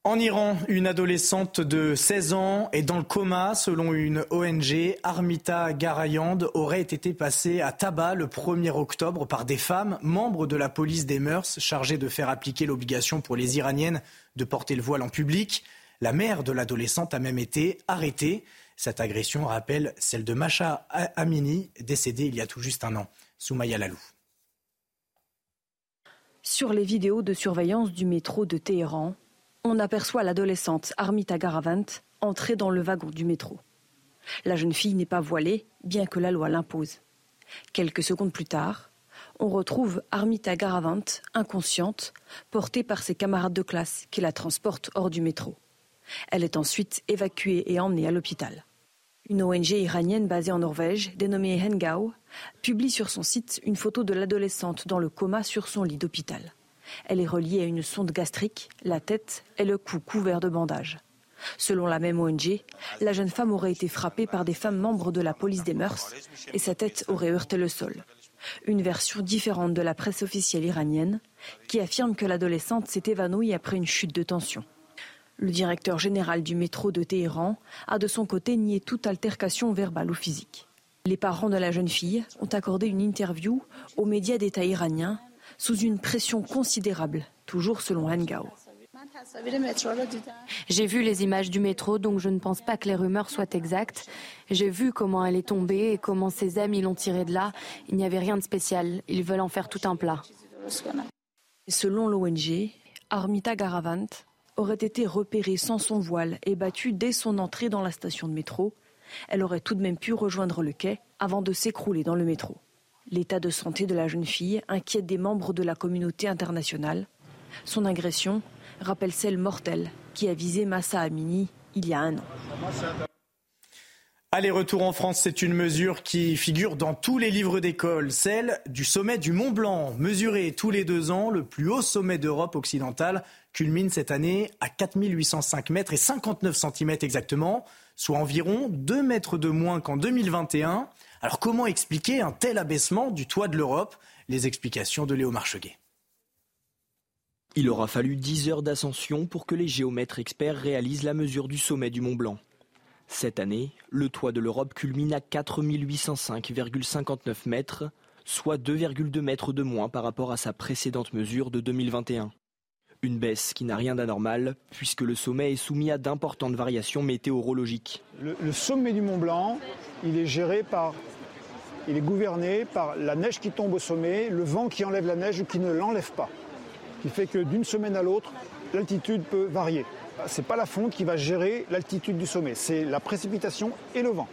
En 0.07 0.21
Iran, 0.21 0.57
une 0.69 0.87
adolescente 0.87 1.61
de 1.61 1.97
16 1.97 2.33
ans 2.33 2.69
est 2.73 2.83
dans 2.83 2.99
le 2.99 3.03
coma. 3.03 3.57
Selon 3.57 3.93
une 3.93 4.25
ONG, 4.31 4.95
Armita 5.03 5.73
Garayand 5.73 6.39
aurait 6.55 6.83
été 6.83 7.13
passée 7.13 7.61
à 7.61 7.73
tabac 7.73 8.15
le 8.15 8.29
1er 8.29 8.71
octobre 8.71 9.27
par 9.27 9.45
des 9.45 9.57
femmes, 9.57 9.99
membres 10.03 10.47
de 10.47 10.55
la 10.55 10.69
police 10.69 11.07
des 11.07 11.19
mœurs, 11.19 11.59
chargées 11.59 11.99
de 11.99 12.09
faire 12.09 12.29
appliquer 12.29 12.67
l'obligation 12.67 13.21
pour 13.21 13.35
les 13.35 13.59
Iraniennes 13.59 14.01
de 14.37 14.45
porter 14.45 14.77
le 14.77 14.83
voile 14.83 15.03
en 15.03 15.09
public. 15.09 15.65
La 16.01 16.13
mère 16.13 16.45
de 16.45 16.53
l'adolescente 16.53 17.13
a 17.13 17.19
même 17.19 17.41
été 17.41 17.79
arrêtée. 17.89 18.45
Cette 18.77 19.01
agression 19.01 19.47
rappelle 19.47 19.93
celle 19.99 20.23
de 20.23 20.35
Macha 20.35 20.87
Amini, 21.17 21.73
décédée 21.81 22.27
il 22.27 22.37
y 22.37 22.41
a 22.41 22.47
tout 22.47 22.61
juste 22.61 22.85
un 22.85 22.95
an. 22.95 23.09
Soumaya 23.39 23.77
Lalou. 23.77 23.99
Sur 26.43 26.73
les 26.73 26.85
vidéos 26.85 27.23
de 27.23 27.35
surveillance 27.35 27.93
du 27.93 28.07
métro 28.07 28.47
de 28.47 28.57
Téhéran, 28.57 29.15
on 29.63 29.79
aperçoit 29.79 30.23
l'adolescente 30.23 30.95
Armita 30.97 31.37
Garavant 31.37 31.85
entrer 32.21 32.57
dans 32.57 32.71
le 32.71 32.81
wagon 32.81 33.11
du 33.11 33.25
métro. 33.25 33.59
La 34.45 34.57
jeune 34.57 34.73
fille 34.73 34.95
n'est 34.95 35.05
pas 35.07 35.21
voilée, 35.21 35.67
bien 35.85 36.07
que 36.07 36.19
la 36.19 36.31
loi 36.31 36.49
l'impose. 36.49 37.01
Quelques 37.73 38.03
secondes 38.03 38.33
plus 38.33 38.47
tard, 38.47 38.91
on 39.39 39.49
retrouve 39.49 40.03
Armita 40.11 40.57
Garavant, 40.57 41.05
inconsciente, 41.35 42.15
portée 42.51 42.83
par 42.83 43.03
ses 43.03 43.15
camarades 43.15 43.53
de 43.53 43.63
classe 43.63 44.07
qui 44.11 44.21
la 44.23 44.33
transportent 44.33 44.91
hors 44.95 45.11
du 45.11 45.21
métro. 45.21 45.57
Elle 46.33 46.45
est 46.45 46.57
ensuite 46.57 47.03
évacuée 47.09 47.65
et 47.67 47.81
emmenée 47.81 48.07
à 48.07 48.11
l'hôpital. 48.11 48.65
Une 49.29 49.43
ONG 49.43 49.71
iranienne 49.71 50.29
basée 50.29 50.53
en 50.53 50.61
Norvège, 50.61 51.17
dénommée 51.17 51.61
Hengao, 51.61 52.13
publie 52.63 52.91
sur 52.91 53.11
son 53.11 53.25
site 53.25 53.61
une 53.65 53.75
photo 53.75 54.05
de 54.05 54.15
l'adolescente 54.15 54.87
dans 54.87 55.01
le 55.01 55.09
coma 55.09 55.43
sur 55.43 55.67
son 55.67 55.83
lit 55.83 55.97
d'hôpital. 55.97 56.55
Elle 57.07 57.21
est 57.21 57.27
reliée 57.27 57.63
à 57.63 57.65
une 57.65 57.83
sonde 57.83 58.13
gastrique, 58.13 58.69
la 58.85 59.01
tête 59.01 59.45
et 59.59 59.65
le 59.65 59.79
cou 59.79 59.99
couvert 59.99 60.39
de 60.39 60.49
bandages. 60.49 60.99
Selon 61.59 61.87
la 61.87 61.99
même 61.99 62.21
ONG, 62.21 62.61
la 63.01 63.13
jeune 63.13 63.29
femme 63.29 63.53
aurait 63.53 63.73
été 63.73 63.89
frappée 63.89 64.29
par 64.29 64.45
des 64.45 64.55
femmes 64.55 64.79
membres 64.79 65.11
de 65.11 65.21
la 65.21 65.35
police 65.35 65.65
des 65.65 65.75
mœurs 65.75 66.13
et 66.55 66.59
sa 66.61 66.77
tête 66.77 67.05
aurait 67.09 67.33
heurté 67.33 67.57
le 67.57 67.69
sol. 67.69 68.05
Une 68.67 68.81
version 68.81 69.23
différente 69.23 69.75
de 69.75 69.83
la 69.83 69.95
presse 69.95 70.23
officielle 70.23 70.65
iranienne 70.65 71.21
qui 71.67 71.81
affirme 71.81 72.15
que 72.15 72.27
l'adolescente 72.27 72.87
s'est 72.87 73.03
évanouie 73.07 73.53
après 73.55 73.77
une 73.77 73.87
chute 73.87 74.15
de 74.15 74.23
tension. 74.23 74.65
Le 75.39 75.51
directeur 75.51 75.99
général 75.99 76.43
du 76.43 76.55
métro 76.55 76.91
de 76.93 77.03
Téhéran 77.03 77.57
a 77.87 77.99
de 77.99 78.07
son 78.07 78.25
côté 78.25 78.57
nié 78.57 78.81
toute 78.81 79.07
altercation 79.07 79.73
verbale 79.73 80.11
ou 80.11 80.15
physique. 80.15 80.67
Les 81.05 81.19
parents 81.19 81.51
de 81.51 81.57
la 81.57 81.71
jeune 81.71 81.89
fille 81.89 82.25
ont 82.41 82.47
accordé 82.47 82.87
une 82.87 83.03
interview 83.03 83.63
aux 83.97 84.07
médias 84.07 84.39
d'État 84.39 84.65
iraniens 84.65 85.21
sous 85.59 85.77
une 85.77 85.99
pression 85.99 86.43
considérable, 86.43 87.27
toujours 87.45 87.83
selon 87.83 88.11
Hangao. 88.11 88.49
J'ai 90.69 90.87
vu 90.87 91.03
les 91.03 91.23
images 91.23 91.51
du 91.51 91.61
métro, 91.61 91.99
donc 91.99 92.19
je 92.19 92.29
ne 92.29 92.39
pense 92.39 92.63
pas 92.63 92.77
que 92.77 92.89
les 92.89 92.95
rumeurs 92.95 93.31
soient 93.31 93.45
exactes. 93.53 94.09
J'ai 94.51 94.71
vu 94.71 94.93
comment 94.93 95.25
elle 95.25 95.37
est 95.37 95.49
tombée 95.49 95.93
et 95.93 95.99
comment 95.99 96.31
ses 96.31 96.59
amis 96.59 96.81
l'ont 96.81 96.95
tirée 96.95 97.27
de 97.27 97.33
là. 97.33 97.53
Il 97.89 97.97
n'y 97.97 98.07
avait 98.07 98.19
rien 98.19 98.37
de 98.37 98.43
spécial. 98.43 99.03
Ils 99.07 99.23
veulent 99.23 99.41
en 99.41 99.49
faire 99.49 99.69
tout 99.69 99.81
un 99.85 99.97
plat. 99.97 100.23
Selon 101.69 102.09
l'ONG, 102.09 102.71
Armita 103.11 103.55
Garavant 103.55 104.07
aurait 104.57 104.75
été 104.75 105.07
repérée 105.07 105.57
sans 105.57 105.79
son 105.79 105.99
voile 105.99 106.39
et 106.45 106.57
battue 106.57 106.93
dès 106.93 107.13
son 107.13 107.39
entrée 107.39 107.69
dans 107.69 107.83
la 107.83 107.91
station 107.91 108.29
de 108.29 108.33
métro. 108.33 108.75
Elle 109.29 109.43
aurait 109.43 109.61
tout 109.61 109.75
de 109.75 109.83
même 109.83 109.99
pu 109.99 110.13
rejoindre 110.13 110.63
le 110.63 110.73
quai 110.73 111.01
avant 111.19 111.43
de 111.43 111.53
s'écrouler 111.53 112.03
dans 112.03 112.15
le 112.15 112.25
métro. 112.25 112.57
L'état 113.11 113.39
de 113.39 113.51
santé 113.51 113.87
de 113.87 113.95
la 113.95 114.09
jeune 114.09 114.25
fille 114.25 114.63
inquiète 114.69 115.07
des 115.07 115.19
membres 115.19 115.53
de 115.53 115.63
la 115.63 115.75
communauté 115.75 116.27
internationale. 116.27 117.07
Son 117.65 117.85
agression 117.85 118.43
rappelle 118.81 119.13
celle 119.13 119.39
mortelle 119.39 119.91
qui 120.15 120.29
a 120.29 120.35
visé 120.35 120.65
Massa 120.65 121.01
Amini 121.01 121.49
il 121.75 121.87
y 121.87 121.95
a 121.95 122.01
un 122.01 122.17
an. 122.17 122.25
Aller-retour 124.33 124.83
en 124.83 124.93
France, 124.93 125.21
c'est 125.23 125.41
une 125.41 125.55
mesure 125.55 126.03
qui 126.03 126.37
figure 126.37 126.75
dans 126.75 126.95
tous 126.95 127.17
les 127.17 127.31
livres 127.31 127.61
d'école, 127.61 128.11
celle 128.11 128.61
du 128.67 128.85
sommet 128.85 129.19
du 129.19 129.33
Mont 129.33 129.53
Blanc. 129.53 129.95
Mesuré 129.99 130.53
tous 130.53 130.73
les 130.73 130.85
deux 130.85 131.13
ans, 131.13 131.31
le 131.31 131.45
plus 131.45 131.71
haut 131.71 131.81
sommet 131.81 132.19
d'Europe 132.19 132.57
occidentale 132.57 133.23
culmine 133.53 133.89
cette 133.89 134.11
année 134.11 134.51
à 134.61 134.69
4805 134.69 135.71
mètres 135.71 135.93
et 135.93 135.97
59 135.97 136.57
cm 136.57 136.91
exactement. 137.03 137.65
soit 137.95 138.19
environ 138.19 138.69
2 138.69 139.03
mètres 139.03 139.39
de 139.39 139.49
moins 139.49 139.81
qu'en 139.81 139.97
2021. 139.97 140.89
Alors 141.23 141.39
comment 141.39 141.67
expliquer 141.67 142.21
un 142.21 142.33
tel 142.33 142.59
abaissement 142.59 143.13
du 143.13 143.27
toit 143.27 143.49
de 143.49 143.57
l'Europe? 143.57 143.97
Les 144.29 144.49
explications 144.49 145.07
de 145.07 145.15
Léo 145.15 145.31
Marcheguet. 145.31 145.79
Il 147.55 147.71
aura 147.71 147.87
fallu 147.87 148.17
10 148.17 148.51
heures 148.51 148.63
d'ascension 148.63 149.25
pour 149.25 149.47
que 149.47 149.55
les 149.55 149.69
géomètres 149.69 150.19
experts 150.19 150.57
réalisent 150.57 151.05
la 151.05 151.15
mesure 151.15 151.47
du 151.47 151.57
sommet 151.57 151.91
du 151.91 152.01
Mont 152.01 152.17
Blanc. 152.17 152.39
Cette 153.09 153.39
année, 153.39 153.73
le 153.91 154.09
toit 154.09 154.33
de 154.33 154.41
l'Europe 154.41 154.75
culmine 154.75 155.15
à 155.15 155.21
4805,59 155.21 157.35
mètres, 157.47 157.91
soit 158.25 158.59
2,2 158.59 159.21
mètres 159.21 159.53
de 159.53 159.63
moins 159.63 159.89
par 159.89 160.03
rapport 160.03 160.33
à 160.33 160.37
sa 160.37 160.53
précédente 160.53 161.13
mesure 161.13 161.51
de 161.51 161.61
2021. 161.61 162.31
Une 163.03 163.19
baisse 163.19 163.53
qui 163.55 163.65
n'a 163.65 163.77
rien 163.77 163.95
d'anormal, 163.95 164.57
puisque 164.71 165.03
le 165.03 165.15
sommet 165.15 165.53
est 165.53 165.57
soumis 165.57 165.91
à 165.91 165.99
d'importantes 165.99 166.55
variations 166.55 167.03
météorologiques. 167.03 168.03
Le, 168.21 168.53
sommet 168.53 168.93
du 168.93 169.03
Mont 169.03 169.19
Blanc, 169.19 169.61
il 170.03 170.19
est 170.19 170.27
géré 170.27 170.63
par. 170.63 170.95
Il 171.89 171.97
est 171.97 172.01
gouverné 172.01 172.65
par 172.65 172.97
la 172.97 173.15
neige 173.15 173.39
qui 173.39 173.53
tombe 173.53 173.75
au 173.75 173.79
sommet, 173.79 174.29
le 174.29 174.43
vent 174.43 174.69
qui 174.69 174.85
enlève 174.85 175.07
la 175.07 175.15
neige 175.15 175.41
ou 175.41 175.45
qui 175.45 175.61
ne 175.61 175.71
l'enlève 175.71 176.11
pas. 176.13 176.29
Qui 177.03 177.11
fait 177.11 177.29
que 177.29 177.39
d'une 177.39 177.63
semaine 177.63 177.95
à 177.95 178.03
l'autre, 178.03 178.33
l'altitude 178.75 179.23
peut 179.23 179.45
varier. 179.45 179.85
Ce 180.27 180.41
n'est 180.41 180.47
pas 180.47 180.57
la 180.57 180.67
fonte 180.67 180.93
qui 180.93 181.05
va 181.05 181.17
gérer 181.17 181.67
l'altitude 181.71 182.17
du 182.17 182.27
sommet, 182.27 182.55
c'est 182.55 182.85
la 182.85 183.01
précipitation 183.01 183.73
et 183.95 184.03
le 184.03 184.09
vent. 184.09 184.29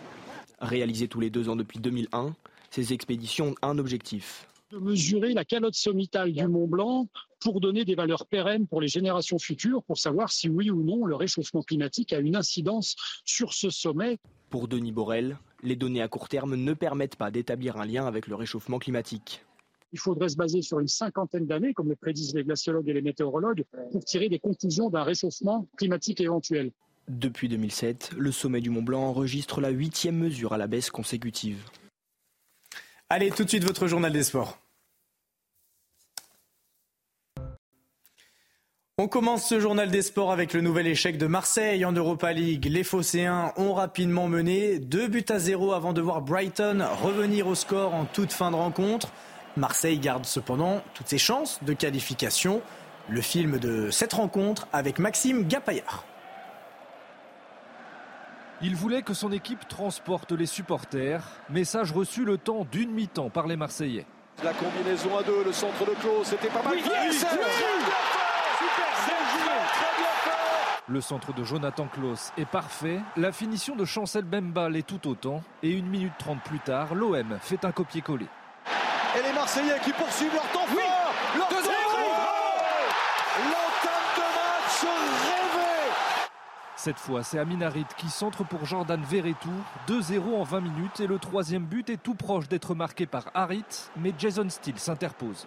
Réalisé 0.59 1.07
tous 1.07 1.19
les 1.19 1.29
deux 1.29 1.49
ans 1.49 1.55
depuis 1.55 1.79
2001, 1.79 2.33
ces 2.71 2.93
expéditions 2.93 3.53
ont 3.61 3.67
un 3.67 3.77
objectif 3.77 4.47
de 4.73 4.79
mesurer 4.79 5.33
la 5.33 5.45
calotte 5.45 5.75
sommitale 5.75 6.33
du 6.33 6.47
Mont 6.47 6.67
Blanc 6.67 7.07
pour 7.39 7.61
donner 7.61 7.85
des 7.85 7.93
valeurs 7.93 8.25
pérennes 8.25 8.65
pour 8.65 8.81
les 8.81 8.87
générations 8.87 9.37
futures, 9.37 9.83
pour 9.83 9.99
savoir 9.99 10.31
si 10.31 10.49
oui 10.49 10.71
ou 10.71 10.83
non 10.83 11.05
le 11.05 11.15
réchauffement 11.15 11.61
climatique 11.61 12.11
a 12.11 12.17
une 12.17 12.35
incidence 12.35 12.95
sur 13.23 13.53
ce 13.53 13.69
sommet. 13.69 14.17
Pour 14.49 14.67
Denis 14.67 14.91
Borel, 14.91 15.37
les 15.61 15.75
données 15.75 16.01
à 16.01 16.07
court 16.07 16.27
terme 16.27 16.55
ne 16.55 16.73
permettent 16.73 17.17
pas 17.17 17.29
d'établir 17.29 17.77
un 17.77 17.85
lien 17.85 18.07
avec 18.07 18.25
le 18.25 18.33
réchauffement 18.33 18.79
climatique. 18.79 19.43
Il 19.93 19.99
faudrait 19.99 20.29
se 20.29 20.35
baser 20.35 20.63
sur 20.63 20.79
une 20.79 20.87
cinquantaine 20.87 21.45
d'années, 21.45 21.73
comme 21.73 21.87
le 21.87 21.95
prédisent 21.95 22.33
les 22.33 22.43
glaciologues 22.43 22.89
et 22.89 22.93
les 22.93 23.01
météorologues, 23.03 23.63
pour 23.91 24.03
tirer 24.03 24.27
des 24.27 24.39
conclusions 24.39 24.89
d'un 24.89 25.03
réchauffement 25.03 25.67
climatique 25.77 26.19
éventuel. 26.19 26.71
Depuis 27.07 27.47
2007, 27.47 28.11
le 28.17 28.31
sommet 28.31 28.59
du 28.59 28.71
Mont 28.71 28.81
Blanc 28.81 29.03
enregistre 29.03 29.61
la 29.61 29.69
huitième 29.69 30.17
mesure 30.17 30.53
à 30.53 30.57
la 30.57 30.67
baisse 30.67 30.89
consécutive. 30.89 31.63
Allez, 33.09 33.29
tout 33.29 33.43
de 33.43 33.49
suite 33.49 33.65
votre 33.65 33.87
journal 33.87 34.11
des 34.11 34.23
sports. 34.23 34.57
On 38.97 39.07
commence 39.07 39.47
ce 39.47 39.59
journal 39.59 39.91
des 39.91 40.01
sports 40.01 40.31
avec 40.31 40.53
le 40.53 40.61
nouvel 40.61 40.87
échec 40.87 41.17
de 41.17 41.27
Marseille 41.27 41.83
en 41.83 41.91
Europa 41.91 42.31
League. 42.31 42.65
Les 42.65 42.83
Phocéens 42.83 43.51
ont 43.57 43.73
rapidement 43.73 44.27
mené 44.27 44.79
deux 44.79 45.07
buts 45.07 45.25
à 45.29 45.39
zéro 45.39 45.73
avant 45.73 45.93
de 45.93 46.01
voir 46.01 46.21
Brighton 46.21 46.83
revenir 47.01 47.47
au 47.47 47.55
score 47.55 47.93
en 47.93 48.05
toute 48.05 48.31
fin 48.31 48.51
de 48.51 48.55
rencontre. 48.55 49.11
Marseille 49.55 49.99
garde 49.99 50.25
cependant 50.25 50.81
toutes 50.93 51.07
ses 51.07 51.17
chances 51.17 51.63
de 51.63 51.73
qualification. 51.73 52.61
Le 53.09 53.21
film 53.21 53.59
de 53.59 53.91
cette 53.91 54.13
rencontre 54.13 54.67
avec 54.73 54.97
Maxime 54.97 55.47
Gapaillard. 55.47 56.05
Il 58.61 58.75
voulait 58.75 59.01
que 59.01 59.13
son 59.13 59.31
équipe 59.31 59.67
transporte 59.67 60.31
les 60.31 60.45
supporters. 60.45 61.23
Message 61.49 61.91
reçu 61.91 62.23
le 62.23 62.37
temps 62.37 62.65
d'une 62.71 62.91
mi-temps 62.91 63.29
par 63.29 63.45
les 63.45 63.57
Marseillais. 63.57 64.05
La 64.41 64.53
combinaison 64.53 65.17
à 65.17 65.23
deux, 65.23 65.43
le 65.43 65.51
centre 65.51 65.85
de 65.85 65.91
Klaus, 65.91 66.27
c'était 66.27 66.47
pas 66.47 66.63
mal. 66.63 66.77
Le 70.87 71.01
centre 71.01 71.33
de 71.33 71.43
Jonathan 71.43 71.87
Klaus 71.87 72.31
est 72.37 72.45
parfait, 72.45 72.99
la 73.15 73.31
finition 73.31 73.75
de 73.75 73.85
Chancel 73.85 74.23
Bemba 74.23 74.69
l'est 74.69 74.85
tout 74.85 75.07
autant, 75.07 75.41
et 75.61 75.71
une 75.71 75.87
minute 75.87 76.13
trente 76.19 76.41
plus 76.43 76.59
tard, 76.59 76.93
l'OM 76.93 77.37
fait 77.41 77.63
un 77.63 77.71
copier-coller. 77.71 78.27
Et 79.15 79.21
les 79.21 79.33
Marseillais 79.33 79.79
qui 79.83 79.91
poursuivent 79.93 80.33
leur 80.33 80.49
temps 80.51 80.65
fort 80.65 81.13
Leur 81.37 81.47
temps 81.47 81.55
L'entame 83.45 84.09
de 84.15 84.21
match 84.21 84.81
rêvé 84.81 85.91
Cette 86.75 86.97
fois, 86.97 87.21
c'est 87.21 87.37
Aminarit 87.37 87.85
qui 87.95 88.09
centre 88.09 88.43
pour 88.43 88.65
Jordan 88.65 89.03
Verretou. 89.03 89.51
2-0 89.87 90.35
en 90.35 90.43
20 90.43 90.61
minutes 90.61 90.99
et 90.99 91.05
le 91.05 91.19
troisième 91.19 91.63
but 91.63 91.91
est 91.91 92.01
tout 92.01 92.15
proche 92.15 92.47
d'être 92.47 92.73
marqué 92.73 93.05
par 93.05 93.25
Harit, 93.35 93.65
mais 93.97 94.13
Jason 94.17 94.49
Steele 94.49 94.79
s'interpose. 94.79 95.45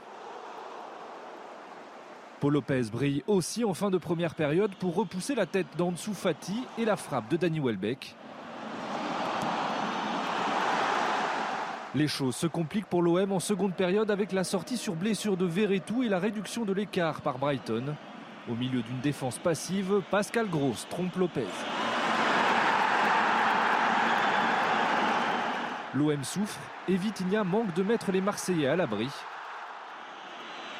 Paul 2.39 2.53
Lopez 2.53 2.83
brille 2.93 3.25
aussi 3.27 3.65
en 3.65 3.75
fin 3.75 3.91
de 3.91 3.99
première 3.99 4.37
période 4.37 4.75
pour 4.77 4.95
repousser 4.95 5.35
la 5.35 5.47
tête 5.47 5.67
d'Ansu 5.77 6.15
Fati 6.15 6.63
et 6.79 6.85
la 6.85 6.97
frappe 6.97 7.29
de 7.31 7.37
Danny 7.37 7.59
Welbeck. 7.59 8.15
Les 11.97 12.09
choses 12.09 12.37
se 12.37 12.47
compliquent 12.47 12.91
pour 12.91 13.01
l'OM 13.01 13.33
en 13.33 13.41
seconde 13.41 13.75
période 13.75 14.11
avec 14.11 14.33
la 14.33 14.45
sortie 14.45 14.77
sur 14.77 14.95
blessure 14.95 15.39
de 15.39 15.47
Verretou 15.47 16.03
et 16.03 16.11
la 16.11 16.19
réduction 16.19 16.67
de 16.67 16.75
l'écart 16.75 17.23
par 17.23 17.39
Brighton. 17.39 17.95
Au 18.51 18.55
milieu 18.55 18.83
d'une 18.83 19.01
défense 19.01 19.39
passive, 19.39 20.03
Pascal 20.11 20.47
Gross 20.47 20.87
trompe 20.91 21.17
Lopez. 21.17 21.47
L'OM 25.95 26.23
souffre 26.23 26.61
et 26.87 26.97
Vitinha 26.97 27.45
manque 27.45 27.73
de 27.73 27.83
mettre 27.83 28.13
les 28.13 28.21
Marseillais 28.21 28.69
à 28.69 28.77
l'abri. 28.77 29.09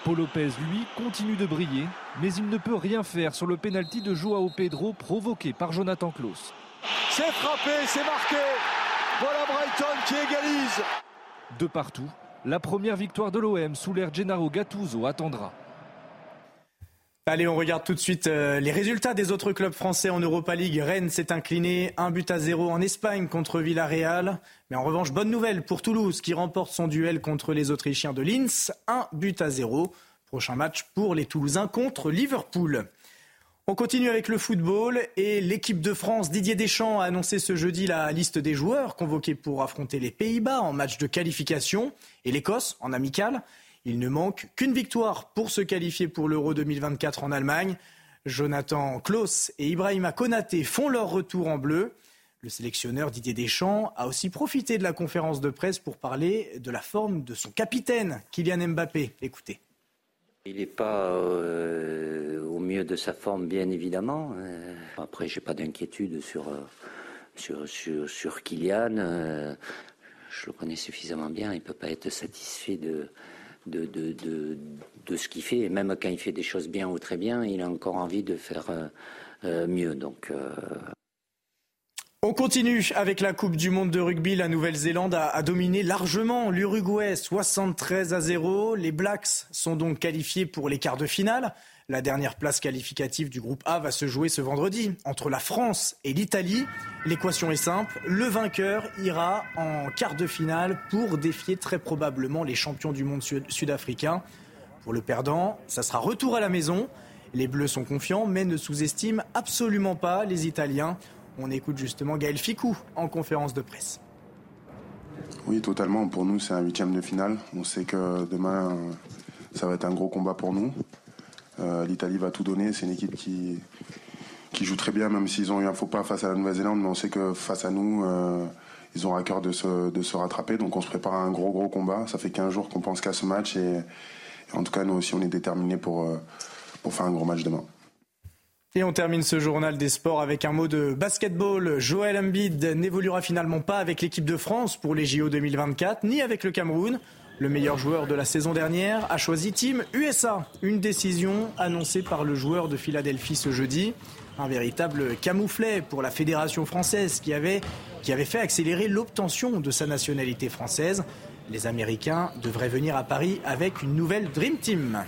Paul 0.05 0.19
Lopez, 0.19 0.51
lui, 0.71 0.85
continue 0.99 1.37
de 1.37 1.47
briller, 1.47 1.87
mais 2.21 2.31
il 2.35 2.47
ne 2.47 2.59
peut 2.59 2.77
rien 2.77 3.03
faire 3.03 3.35
sur 3.35 3.47
le 3.47 3.57
pénalty 3.57 4.03
de 4.03 4.15
Joao 4.15 4.51
Pedro 4.55 4.93
provoqué 4.93 5.55
par 5.55 5.73
Jonathan 5.73 6.11
Klaus. 6.11 6.53
C'est 7.09 7.33
frappé, 7.33 7.87
c'est 7.87 8.05
marqué. 8.05 8.37
Voilà 9.19 9.47
Brighton 9.47 9.97
qui 10.07 10.15
égalise. 10.15 10.83
De 11.61 11.67
partout, 11.67 12.11
la 12.45 12.59
première 12.61 12.97
victoire 12.97 13.31
de 13.31 13.39
l'OM 13.39 13.75
sous 13.77 13.95
l'ère 13.95 14.13
Gennaro 14.13 14.51
Gattuso 14.51 15.07
attendra. 15.07 15.53
Allez, 17.25 17.47
on 17.49 17.57
regarde 17.57 17.83
tout 17.85 17.95
de 17.95 18.01
suite 18.01 18.27
euh, 18.27 18.61
les 18.61 18.73
résultats 18.73 19.15
des 19.15 19.33
autres 19.33 19.53
clubs 19.53 19.73
français 19.73 20.11
en 20.11 20.21
Europa 20.21 20.55
League. 20.55 20.79
Rennes 20.79 21.09
s'est 21.09 21.33
incliné 21.33 21.93
un 21.97 22.11
but 22.11 22.31
à 22.31 22.39
zéro 22.39 22.71
en 22.71 22.81
Espagne 22.81 23.29
contre 23.29 23.61
Villarreal. 23.61 24.41
Mais 24.71 24.77
en 24.77 24.85
revanche, 24.85 25.13
bonne 25.13 25.31
nouvelle 25.31 25.65
pour 25.65 25.83
Toulouse 25.83 26.21
qui 26.21 26.35
remporte 26.35 26.73
son 26.73 26.89
duel 26.89 27.21
contre 27.21 27.53
les 27.53 27.71
Autrichiens 27.71 28.13
de 28.13 28.23
Linz. 28.23 28.73
Un 28.87 29.07
but 29.13 29.41
à 29.41 29.51
zéro. 29.51 29.93
Prochain 30.27 30.57
match 30.57 30.85
pour 30.95 31.15
les 31.15 31.27
Toulousains 31.27 31.69
contre 31.69 32.11
Liverpool. 32.11 32.89
On 33.69 33.75
continue 33.75 34.09
avec 34.09 34.29
le 34.29 34.39
football 34.39 35.01
et 35.17 35.41
l'équipe 35.41 35.81
de 35.81 35.93
France. 35.93 36.31
Didier 36.31 36.55
Deschamps 36.55 37.01
a 37.01 37.07
annoncé 37.07 37.41
ce 37.41 37.57
jeudi 37.57 37.89
la 37.89 38.13
liste 38.13 38.39
des 38.39 38.55
joueurs 38.55 38.95
convoqués 38.95 39.35
pour 39.35 39.61
affronter 39.61 39.99
les 39.99 40.13
Pays-Bas 40.13 40.61
en 40.61 40.73
match 40.73 40.99
de 40.99 41.09
qualification 41.09 41.93
et 42.25 42.31
l'Écosse 42.31 42.77
en 42.79 42.93
amical. 42.93 43.43
Il 43.85 43.99
ne 43.99 44.09
manque 44.09 44.47
qu'une 44.55 44.73
victoire 44.73 45.31
pour 45.31 45.51
se 45.51 45.63
qualifier 45.63 46.07
pour 46.07 46.29
l'Euro 46.29 46.55
2024 46.55 47.25
en 47.25 47.33
Allemagne. 47.33 47.77
Jonathan 48.25 49.01
Klaus 49.01 49.51
et 49.59 49.67
Ibrahima 49.67 50.13
Konaté 50.13 50.63
font 50.63 50.89
leur 50.89 51.11
retour 51.11 51.49
en 51.49 51.59
bleu. 51.59 51.97
Le 52.43 52.49
sélectionneur 52.49 53.11
Didier 53.11 53.35
Deschamps 53.35 53.93
a 53.97 54.07
aussi 54.07 54.31
profité 54.31 54.79
de 54.79 54.85
la 54.85 54.93
conférence 54.93 55.41
de 55.41 55.51
presse 55.51 55.81
pour 55.81 55.97
parler 55.97 56.53
de 56.61 56.71
la 56.71 56.81
forme 56.81 57.25
de 57.25 57.35
son 57.35 57.51
capitaine, 57.51 58.23
Kylian 58.31 58.69
Mbappé. 58.69 59.17
Écoutez. 59.23 59.59
Il 60.49 60.59
n'est 60.59 60.67
pas 60.67 61.11
euh, 61.11 62.41
au 62.45 62.61
mieux 62.61 62.85
de 62.85 62.95
sa 62.95 63.13
forme, 63.13 63.49
bien 63.49 63.69
évidemment. 63.69 64.33
Euh, 64.39 64.75
après, 64.97 65.27
je 65.27 65.41
n'ai 65.41 65.45
pas 65.45 65.55
d'inquiétude 65.55 66.21
sur, 66.21 66.49
euh, 66.49 66.61
sur, 67.35 67.69
sur, 67.69 68.09
sur, 68.09 68.43
Kylian. 68.45 69.57
je 70.31 70.47
le 70.47 70.53
connais 70.53 70.77
suffisamment 70.77 71.31
bien. 71.31 71.53
Il 71.53 71.57
ne 71.57 71.65
peut 71.65 71.75
pas 71.75 71.91
être 71.91 72.11
satisfait 72.11 72.77
de, 72.77 73.09
de, 73.67 73.87
de, 73.87 74.57
de, 75.07 75.17
ce 75.17 75.29
qu'il 75.29 75.43
fait. 75.43 75.59
Et 75.59 75.69
même 75.69 75.97
quand 76.01 76.09
il 76.09 76.19
fait 76.19 76.33
des 76.33 76.45
choses 76.45 76.69
bien 76.69 76.89
ou 76.89 76.99
très 77.01 77.17
bien, 77.17 77.45
il 77.45 77.61
a 77.61 77.69
encore 77.69 77.97
envie 77.97 78.23
de 78.23 78.37
faire 78.37 78.71
euh, 78.71 78.87
euh, 79.45 79.67
mieux. 79.67 79.97
Donc. 79.97 80.31
On 82.29 82.35
continue 82.35 82.91
avec 82.97 83.21
la 83.21 83.33
Coupe 83.33 83.55
du 83.55 83.71
Monde 83.71 83.93
de 83.93 84.01
rugby. 84.01 84.35
La 84.35 84.49
Nouvelle-Zélande 84.49 85.15
a, 85.15 85.29
a, 85.29 85.43
dominé 85.45 85.85
largement 85.85 86.51
l'Uruguay 86.51 87.15
73 87.15 88.13
à 88.13 88.21
0. 88.21 88.75
Les 88.75 88.91
Blacks 88.91 89.47
sont 89.53 89.77
donc 89.77 90.01
qualifiés 90.01 90.45
pour 90.45 90.69
les 90.69 90.81
quarts 90.81 90.97
de 90.97 91.07
finale. 91.07 91.55
La 91.89 92.03
dernière 92.03 92.35
place 92.35 92.59
qualificative 92.59 93.29
du 93.29 93.41
groupe 93.41 93.63
A 93.65 93.79
va 93.79 93.93
se 93.93 94.09
jouer 94.09 94.29
ce 94.29 94.41
vendredi 94.41 94.97
entre 95.05 95.31
la 95.31 95.39
France 95.39 95.95
et 96.03 96.15
l'Italie. 96.15 96.67
L'équation 97.05 97.53
est 97.53 97.55
simple, 97.55 98.01
le 98.05 98.25
vainqueur 98.25 98.91
ira 99.05 99.45
en 99.57 99.87
quart 99.97 100.17
de 100.17 100.27
finale 100.27 100.81
pour 100.91 101.19
défier 101.19 101.57
très 101.57 101.79
probablement 101.79 102.43
les 102.43 102.57
champions 102.57 102.91
du 102.91 103.05
monde 103.05 103.23
sud-africain. 103.23 104.25
Pour 104.83 104.93
le 104.93 105.01
perdant, 105.01 105.61
ça 105.69 105.85
sera 105.85 105.99
retour 105.99 106.35
à 106.35 106.41
la 106.41 106.49
maison. 106.49 106.89
Les 107.35 107.47
Bleus 107.47 107.69
sont 107.69 107.85
confiants 107.85 108.27
mais 108.27 108.45
ne 108.45 108.57
sous-estiment 108.57 109.23
absolument 109.35 109.95
pas 109.95 110.25
les 110.25 110.49
Italiens. 110.49 110.99
On 111.39 111.51
écoute 111.51 111.77
justement 111.77 112.17
Gaël 112.17 112.39
Ficou 112.39 112.77
en 112.95 113.09
conférence 113.09 113.53
de 113.53 113.61
presse. 113.61 114.01
Oui, 115.47 115.61
totalement. 115.61 116.09
Pour 116.09 116.25
nous, 116.25 116.41
c'est 116.41 116.55
un 116.55 116.61
huitième 116.61 116.95
de 116.95 117.01
finale. 117.01 117.37
On 117.55 117.63
sait 117.63 117.85
que 117.85 118.25
demain, 118.25 118.75
ça 119.55 119.67
va 119.67 119.75
être 119.75 119.85
un 119.85 119.93
gros 119.93 120.09
combat 120.09 120.35
pour 120.35 120.53
nous. 120.53 120.73
Euh, 121.61 121.87
L'Italie 121.87 122.19
va 122.19 122.31
tout 122.31 122.43
donner. 122.43 122.73
C'est 122.73 122.87
une 122.87 122.93
équipe 122.93 123.15
qui, 123.15 123.61
jouent 124.61 124.77
très 124.77 124.93
bien, 124.93 125.09
même 125.09 125.29
s'ils 125.29 125.53
ont 125.53 125.61
eu 125.61 125.67
un 125.67 125.75
faux 125.75 125.87
pas 125.87 126.05
face 126.05 126.25
à 126.25 126.29
la 126.29 126.35
Nouvelle-Zélande, 126.35 126.81
mais 126.81 126.89
on 126.89 126.95
sait 126.95 127.11
que 127.11 127.35
face 127.35 127.65
à 127.65 127.71
nous, 127.71 128.05
ils 128.95 129.07
ont 129.07 129.15
à 129.15 129.23
cœur 129.23 129.43
de 129.43 129.53
se, 129.53 130.17
rattraper. 130.17 130.57
Donc 130.57 130.75
on 130.77 130.81
se 130.81 130.89
prépare 130.89 131.15
à 131.15 131.23
un 131.23 131.31
gros 131.31 131.53
gros 131.53 131.69
combat. 131.69 132.07
Ça 132.07 132.17
fait 132.17 132.31
15 132.31 132.53
jours 132.53 132.69
qu'on 132.71 132.81
pense 132.81 133.01
qu'à 133.03 133.13
ce 133.13 133.27
match 133.27 133.57
et, 133.57 133.81
en 134.53 134.63
tout 134.63 134.71
cas 134.71 134.85
nous 134.85 134.95
aussi 134.95 135.13
on 135.15 135.21
est 135.21 135.29
déterminés 135.29 135.77
pour, 135.77 136.09
pour 136.83 136.95
faire 136.95 137.07
un 137.07 137.11
gros 137.11 137.25
match 137.25 137.43
demain. 137.43 137.65
Et 138.77 138.85
on 138.85 138.93
termine 138.93 139.23
ce 139.23 139.41
journal 139.41 139.79
des 139.79 139.89
sports 139.89 140.21
avec 140.21 140.45
un 140.45 140.53
mot 140.53 140.69
de 140.69 140.93
basketball. 140.93 141.79
Joël 141.79 142.19
Embiid 142.19 142.63
n'évoluera 142.63 143.23
finalement 143.23 143.63
pas 143.63 143.79
avec 143.79 144.03
l'équipe 144.03 144.27
de 144.27 144.37
France 144.37 144.77
pour 144.77 144.95
les 144.95 145.07
JO 145.07 145.31
2024, 145.31 146.05
ni 146.05 146.21
avec 146.21 146.45
le 146.45 146.51
Cameroun. 146.51 147.01
Le 147.39 147.49
meilleur 147.49 147.79
joueur 147.79 148.07
de 148.07 148.15
la 148.15 148.27
saison 148.27 148.53
dernière 148.53 149.11
a 149.11 149.17
choisi 149.17 149.55
Team 149.55 149.83
USA. 149.95 150.47
Une 150.61 150.79
décision 150.79 151.49
annoncée 151.57 152.03
par 152.03 152.23
le 152.23 152.35
joueur 152.35 152.69
de 152.69 152.77
Philadelphie 152.77 153.35
ce 153.35 153.51
jeudi. 153.51 153.95
Un 154.39 154.47
véritable 154.47 155.17
camouflet 155.23 155.81
pour 155.81 156.03
la 156.03 156.11
fédération 156.11 156.67
française 156.67 157.21
qui 157.21 157.33
avait, 157.33 157.63
qui 158.03 158.13
avait 158.13 158.27
fait 158.27 158.41
accélérer 158.41 158.89
l'obtention 158.89 159.59
de 159.59 159.71
sa 159.71 159.87
nationalité 159.87 160.51
française. 160.51 161.03
Les 161.51 161.67
Américains 161.67 162.31
devraient 162.43 162.69
venir 162.69 162.95
à 162.95 163.05
Paris 163.05 163.41
avec 163.47 163.81
une 163.81 163.95
nouvelle 163.95 164.31
Dream 164.35 164.59
Team. 164.59 164.99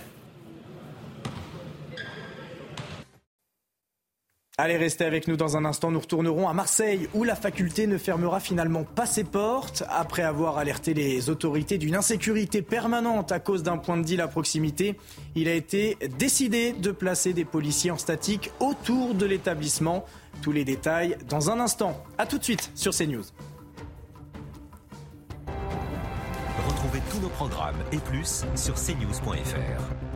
Allez, 4.61 4.75
restez 4.75 5.05
avec 5.05 5.29
nous 5.29 5.37
dans 5.37 5.55
un 5.55 5.63
instant. 5.63 5.89
Nous 5.89 6.01
retournerons 6.01 6.49
à 6.49 6.53
Marseille 6.53 7.07
où 7.13 7.23
la 7.23 7.35
faculté 7.35 7.87
ne 7.87 7.97
fermera 7.97 8.41
finalement 8.41 8.83
pas 8.83 9.05
ses 9.05 9.23
portes. 9.23 9.85
Après 9.89 10.21
avoir 10.21 10.57
alerté 10.57 10.93
les 10.93 11.29
autorités 11.29 11.77
d'une 11.77 11.95
insécurité 11.95 12.61
permanente 12.61 13.31
à 13.31 13.39
cause 13.39 13.63
d'un 13.63 13.77
point 13.77 13.95
de 13.95 14.03
deal 14.03 14.19
à 14.19 14.27
proximité, 14.27 14.97
il 15.33 15.47
a 15.47 15.53
été 15.53 15.97
décidé 16.17 16.73
de 16.73 16.91
placer 16.91 17.31
des 17.31 17.45
policiers 17.45 17.91
en 17.91 17.97
statique 17.97 18.51
autour 18.59 19.15
de 19.15 19.25
l'établissement. 19.25 20.03
Tous 20.41 20.51
les 20.51 20.65
détails 20.65 21.15
dans 21.29 21.49
un 21.49 21.61
instant. 21.61 21.95
A 22.17 22.25
tout 22.25 22.37
de 22.37 22.43
suite 22.43 22.69
sur 22.75 22.93
CNews. 22.93 23.23
Retrouvez 26.67 26.99
tous 27.09 27.19
nos 27.21 27.29
programmes 27.29 27.79
et 27.93 27.97
plus 27.99 28.43
sur 28.57 28.75
cnews.fr. 28.75 30.08